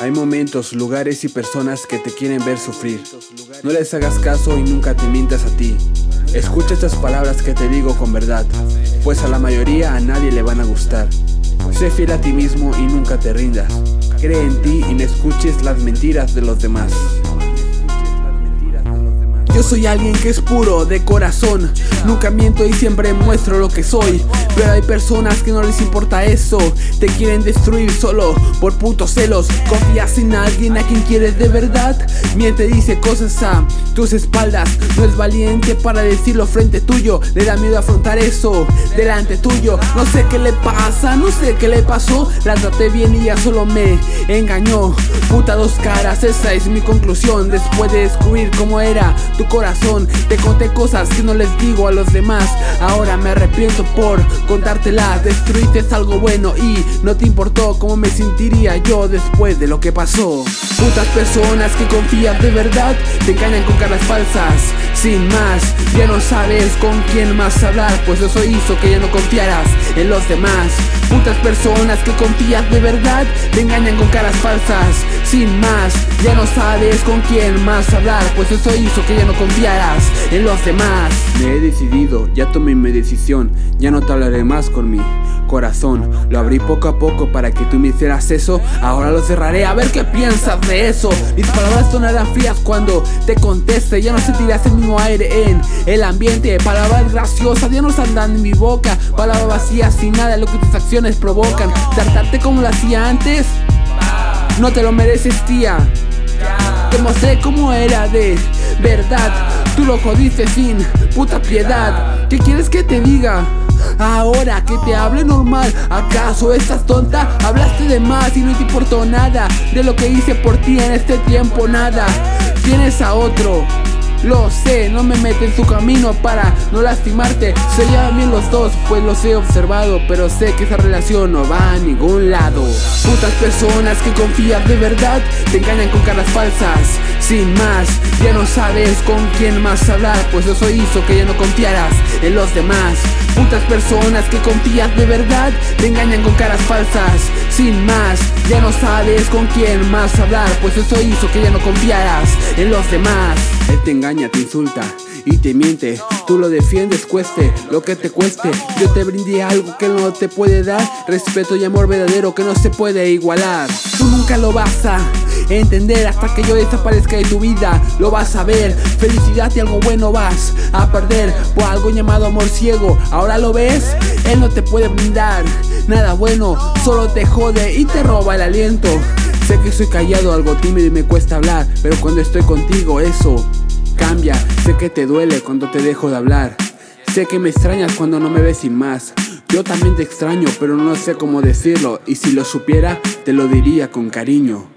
Hay 0.00 0.10
momentos, 0.12 0.72
lugares 0.72 1.24
y 1.24 1.28
personas 1.28 1.86
que 1.86 1.98
te 1.98 2.10
quieren 2.10 2.42
ver 2.42 2.58
sufrir. 2.58 3.02
No 3.62 3.70
les 3.70 3.92
hagas 3.92 4.18
caso 4.18 4.56
y 4.56 4.62
nunca 4.62 4.96
te 4.96 5.06
mientas 5.06 5.44
a 5.44 5.54
ti. 5.58 5.76
Escucha 6.32 6.72
estas 6.72 6.94
palabras 6.96 7.42
que 7.42 7.52
te 7.52 7.68
digo 7.68 7.94
con 7.98 8.10
verdad, 8.10 8.46
pues 9.04 9.22
a 9.22 9.28
la 9.28 9.38
mayoría 9.38 9.94
a 9.94 10.00
nadie 10.00 10.32
le 10.32 10.40
van 10.40 10.58
a 10.60 10.64
gustar. 10.64 11.06
Sé 11.78 11.90
fiel 11.90 12.12
a 12.12 12.20
ti 12.20 12.32
mismo 12.32 12.72
y 12.78 12.86
nunca 12.86 13.20
te 13.20 13.34
rindas. 13.34 13.70
Cree 14.18 14.40
en 14.40 14.62
ti 14.62 14.82
y 14.88 14.94
no 14.94 15.02
escuches 15.02 15.62
las 15.62 15.78
mentiras 15.80 16.34
de 16.34 16.40
los 16.40 16.60
demás. 16.60 16.92
Soy 19.70 19.86
alguien 19.86 20.14
que 20.14 20.30
es 20.30 20.40
puro 20.40 20.84
de 20.84 21.04
corazón. 21.04 21.72
Nunca 22.04 22.28
miento 22.28 22.66
y 22.66 22.72
siempre 22.72 23.14
muestro 23.14 23.60
lo 23.60 23.68
que 23.68 23.84
soy. 23.84 24.20
Pero 24.56 24.72
hay 24.72 24.82
personas 24.82 25.44
que 25.44 25.52
no 25.52 25.62
les 25.62 25.80
importa 25.80 26.24
eso. 26.24 26.58
Te 26.98 27.06
quieren 27.06 27.44
destruir 27.44 27.92
solo 27.92 28.34
por 28.60 28.74
putos 28.74 29.12
celos. 29.12 29.46
Confías 29.68 30.18
en 30.18 30.34
alguien 30.34 30.76
a 30.76 30.82
quien 30.82 31.02
quieres 31.02 31.38
de 31.38 31.46
verdad. 31.46 31.96
Miente 32.34 32.66
dice 32.66 32.98
cosas 32.98 33.40
a 33.44 33.64
tus 33.94 34.12
espaldas. 34.12 34.68
No 34.96 35.04
es 35.04 35.16
valiente 35.16 35.76
para 35.76 36.02
decirlo 36.02 36.48
frente 36.48 36.80
tuyo. 36.80 37.20
Le 37.36 37.44
da 37.44 37.56
miedo 37.56 37.78
afrontar 37.78 38.18
eso 38.18 38.66
delante 38.96 39.36
tuyo. 39.36 39.78
No 39.94 40.04
sé 40.04 40.26
qué 40.28 40.40
le 40.40 40.52
pasa, 40.52 41.14
no 41.14 41.30
sé 41.30 41.54
qué 41.54 41.68
le 41.68 41.82
pasó. 41.82 42.28
La 42.44 42.54
traté 42.54 42.88
bien 42.88 43.14
y 43.14 43.26
ya 43.26 43.36
solo 43.36 43.66
me 43.66 44.00
engañó. 44.26 44.96
Puta 45.28 45.54
dos 45.54 45.74
caras, 45.80 46.24
esa 46.24 46.54
es 46.54 46.66
mi 46.66 46.80
conclusión. 46.80 47.50
Después 47.50 47.92
de 47.92 48.00
descubrir 48.00 48.50
cómo 48.58 48.80
era 48.80 49.14
tu 49.38 49.44
corazón 49.44 49.59
Te 49.60 50.36
conté 50.38 50.72
cosas 50.72 51.06
que 51.10 51.22
no 51.22 51.34
les 51.34 51.48
digo 51.58 51.86
a 51.86 51.92
los 51.92 52.10
demás. 52.14 52.48
Ahora 52.80 53.18
me 53.18 53.30
arrepiento 53.30 53.84
por 53.94 54.18
contártelas 54.46 55.22
Destruiste 55.22 55.84
algo 55.94 56.18
bueno 56.18 56.54
y 56.56 56.82
no 57.02 57.14
te 57.14 57.26
importó 57.26 57.78
cómo 57.78 57.96
me 57.96 58.08
sentiría 58.08 58.78
yo 58.78 59.06
después 59.06 59.60
de 59.60 59.66
lo 59.66 59.78
que 59.78 59.92
pasó. 59.92 60.44
Putas 60.78 61.06
personas 61.08 61.72
que 61.72 61.86
confías 61.88 62.40
de 62.40 62.50
verdad 62.50 62.96
Te 63.26 63.32
engañan 63.32 63.62
con 63.64 63.76
caras 63.76 64.00
falsas. 64.04 64.54
Sin 64.94 65.28
más 65.28 65.62
Ya 65.94 66.06
no 66.06 66.18
sabes 66.20 66.72
con 66.80 66.98
quién 67.12 67.36
más 67.36 67.62
hablar 67.62 67.92
Pues 68.06 68.20
eso 68.22 68.42
hizo 68.42 68.78
que 68.80 68.92
ya 68.92 68.98
no 68.98 69.10
confiaras 69.10 69.68
en 69.94 70.08
los 70.08 70.26
demás. 70.26 70.72
Putas 71.10 71.36
personas 71.38 71.98
que 71.98 72.12
confías 72.12 72.68
de 72.70 72.80
verdad 72.80 73.26
Te 73.52 73.60
engañan 73.60 73.96
con 73.96 74.08
caras 74.08 74.36
falsas 74.36 75.04
Sin 75.30 75.60
más. 75.60 75.94
Ya 76.24 76.34
no 76.34 76.44
sabes 76.44 77.02
con 77.02 77.20
quién 77.20 77.64
más 77.64 77.94
hablar 77.94 78.20
Pues 78.34 78.50
eso 78.50 78.74
hizo 78.74 79.06
que 79.06 79.16
ya 79.16 79.24
no 79.24 79.32
confiaras 79.34 80.02
en 80.32 80.42
los 80.42 80.62
demás. 80.64 81.12
Me 81.38 81.52
he 81.52 81.60
decidido, 81.60 82.28
ya 82.34 82.50
tomé 82.50 82.74
mi 82.74 82.90
decisión 82.90 83.52
Ya 83.78 83.92
no 83.92 84.00
te 84.00 84.12
hablaré 84.12 84.42
más 84.42 84.68
con 84.68 84.90
mi 84.90 85.00
corazón. 85.46 86.10
Lo 86.30 86.40
abrí 86.40 86.58
poco 86.58 86.88
a 86.88 86.98
poco 86.98 87.30
para 87.30 87.52
que 87.52 87.64
tú 87.66 87.78
me 87.78 87.88
hicieras 87.88 88.30
eso 88.32 88.60
Ahora 88.82 89.12
lo 89.12 89.20
cerraré 89.22 89.64
a 89.64 89.74
ver 89.74 89.92
qué 89.92 90.02
piensas 90.02 90.60
de 90.62 90.88
eso. 90.88 91.10
Mis 91.36 91.46
palabras 91.46 91.92
sonarán 91.92 92.26
frías 92.34 92.58
cuando 92.64 93.04
te 93.24 93.36
conteste 93.36 94.02
Ya 94.02 94.12
no 94.12 94.18
sentirás 94.18 94.66
el 94.66 94.72
mismo 94.72 94.98
aire 94.98 95.48
en 95.48 95.62
el 95.86 96.02
ambiente. 96.02 96.58
Palabras 96.58 97.12
graciosas 97.12 97.70
ya 97.70 97.82
no 97.82 97.92
saldrán 97.92 98.34
en 98.34 98.42
mi 98.42 98.52
boca. 98.52 98.98
Palabras 99.16 99.46
vacías 99.46 99.94
sin 99.94 100.10
nada 100.10 100.36
lo 100.36 100.46
que 100.46 100.58
tus 100.58 100.74
acciones 100.74 101.14
provocan. 101.14 101.72
Tratarte 101.94 102.40
como 102.40 102.62
lo 102.62 102.68
hacía 102.68 103.08
antes 103.08 103.46
No 104.60 104.70
te 104.70 104.82
lo 104.82 104.92
mereces 104.92 105.42
tía. 105.46 105.78
Te 106.90 106.98
mostré 106.98 107.40
cómo 107.40 107.72
era 107.72 108.06
de 108.08 108.38
verdad. 108.82 109.32
Tú 109.74 109.86
lo 109.86 109.96
jodiste 109.98 110.46
sin 110.48 110.76
puta 111.14 111.40
piedad. 111.40 112.28
¿Qué 112.28 112.38
quieres 112.38 112.68
que 112.68 112.84
te 112.84 113.00
diga? 113.00 113.42
Ahora 113.98 114.62
que 114.62 114.76
te 114.84 114.94
hable 114.94 115.24
normal, 115.24 115.72
¿acaso 115.88 116.52
estás 116.52 116.84
tonta? 116.84 117.38
Hablaste 117.42 117.84
de 117.84 118.00
más 118.00 118.36
y 118.36 118.40
no 118.40 118.54
te 118.54 118.64
importó 118.64 119.06
nada. 119.06 119.48
De 119.72 119.82
lo 119.82 119.96
que 119.96 120.08
hice 120.08 120.34
por 120.34 120.58
ti 120.58 120.78
en 120.78 120.92
este 120.92 121.16
tiempo, 121.18 121.66
nada. 121.66 122.06
Tienes 122.62 123.00
a 123.00 123.14
otro 123.14 123.64
lo 124.22 124.50
sé, 124.50 124.88
no 124.90 125.02
me 125.02 125.16
mete 125.16 125.46
en 125.46 125.56
su 125.56 125.64
camino 125.64 126.12
para 126.14 126.54
no 126.72 126.82
lastimarte. 126.82 127.54
Se 127.74 127.86
llevan 127.86 128.16
bien 128.16 128.30
los 128.30 128.50
dos, 128.50 128.72
pues 128.88 129.02
los 129.02 129.24
he 129.24 129.34
observado 129.34 130.00
Pero 130.08 130.28
sé 130.28 130.54
que 130.54 130.64
esa 130.64 130.76
relación 130.76 131.32
no 131.32 131.48
va 131.48 131.72
a 131.72 131.78
ningún 131.78 132.30
lado. 132.30 132.62
Putas 133.04 133.32
personas 133.40 133.98
que 133.98 134.12
confías 134.12 134.66
de 134.68 134.76
verdad 134.76 135.20
Te 135.50 135.58
engañan 135.58 135.88
con 135.88 136.02
caras 136.02 136.28
falsas. 136.28 136.98
Sin 137.20 137.54
más, 137.54 137.88
ya 138.22 138.32
no 138.32 138.46
sabes 138.46 138.98
con 139.06 139.24
quién 139.38 139.62
más 139.62 139.88
hablar 139.88 140.18
Pues 140.32 140.46
eso 140.46 140.68
hizo 140.68 141.04
que 141.06 141.16
ya 141.16 141.24
no 141.24 141.36
confiaras 141.36 141.92
en 142.22 142.34
los 142.34 142.54
demás. 142.54 142.98
Putas 143.34 143.62
personas 143.64 144.28
que 144.28 144.38
confías 144.38 144.94
de 144.96 145.06
verdad 145.06 145.52
Te 145.78 145.86
engañan 145.86 146.22
con 146.22 146.34
caras 146.34 146.60
falsas 146.62 147.30
Sin 147.60 147.84
más, 147.84 148.18
ya 148.48 148.58
no 148.62 148.72
sabes 148.72 149.28
con 149.28 149.46
quién 149.48 149.90
más 149.90 150.18
hablar 150.18 150.48
Pues 150.62 150.78
eso 150.78 150.98
hizo 150.98 151.30
que 151.30 151.42
ya 151.42 151.50
no 151.50 151.60
confiaras 151.60 152.30
en 152.56 152.70
los 152.70 152.90
demás. 152.90 153.38
Él 153.68 153.78
te 153.84 153.90
engaña, 153.90 154.30
te 154.30 154.38
insulta 154.38 154.80
y 155.26 155.36
te 155.36 155.52
miente. 155.52 156.00
Tú 156.26 156.38
lo 156.38 156.48
defiendes, 156.48 157.04
cueste 157.04 157.52
lo 157.70 157.82
que 157.82 157.96
te 157.96 158.08
cueste. 158.08 158.50
Yo 158.80 158.90
te 158.94 159.04
brindé 159.04 159.42
algo 159.42 159.76
que 159.76 159.88
no 159.88 160.10
te 160.10 160.30
puede 160.30 160.62
dar. 160.62 160.80
Respeto 161.06 161.54
y 161.54 161.64
amor 161.64 161.86
verdadero 161.86 162.34
que 162.34 162.44
no 162.44 162.54
se 162.54 162.70
puede 162.70 163.10
igualar. 163.10 163.68
Tú 163.98 164.04
nunca 164.04 164.38
lo 164.38 164.52
vas 164.52 164.86
a 164.86 164.98
entender 165.58 166.06
hasta 166.06 166.32
que 166.34 166.42
yo 166.42 166.54
desaparezca 166.54 167.16
de 167.16 167.24
tu 167.24 167.40
vida 167.40 167.82
Lo 167.98 168.10
vas 168.10 168.36
a 168.36 168.44
ver, 168.44 168.72
felicidad 168.72 169.50
y 169.54 169.60
algo 169.60 169.80
bueno 169.80 170.12
vas 170.12 170.54
a 170.72 170.90
perder 170.90 171.34
Por 171.54 171.64
algo 171.64 171.90
llamado 171.90 172.26
amor 172.26 172.48
ciego, 172.48 172.98
ahora 173.10 173.38
lo 173.38 173.52
ves 173.52 173.96
Él 174.26 174.40
no 174.40 174.48
te 174.48 174.62
puede 174.62 174.88
brindar 174.88 175.44
nada 175.88 176.14
bueno 176.14 176.56
Solo 176.84 177.08
te 177.08 177.26
jode 177.26 177.74
y 177.74 177.84
te 177.84 178.02
roba 178.02 178.34
el 178.34 178.42
aliento. 178.42 178.88
Sé 179.46 179.58
que 179.60 179.72
soy 179.72 179.88
callado, 179.88 180.32
algo 180.32 180.54
tímido 180.54 180.86
y 180.86 180.90
me 180.90 181.04
cuesta 181.04 181.36
hablar 181.36 181.66
Pero 181.82 181.96
cuando 182.00 182.20
estoy 182.20 182.42
contigo 182.42 183.00
eso 183.00 183.44
cambia. 183.96 184.34
Sé 184.64 184.76
que 184.76 184.88
te 184.88 185.06
duele 185.06 185.40
cuando 185.40 185.70
te 185.70 185.82
dejo 185.82 186.08
de 186.08 186.16
hablar. 186.16 186.56
Sé 187.12 187.26
que 187.26 187.38
me 187.38 187.50
extrañas 187.50 187.92
cuando 187.92 188.18
no 188.18 188.30
me 188.30 188.40
ves 188.40 188.58
sin 188.58 188.74
más. 188.74 189.12
Yo 189.48 189.64
también 189.64 189.96
te 189.96 190.02
extraño 190.02 190.48
pero 190.60 190.76
no 190.76 190.94
sé 190.94 191.16
cómo 191.16 191.42
decirlo 191.42 192.00
Y 192.06 192.14
si 192.14 192.30
lo 192.30 192.44
supiera 192.44 193.00
te 193.24 193.32
lo 193.32 193.48
diría 193.48 193.90
con 193.90 194.08
cariño 194.08 194.68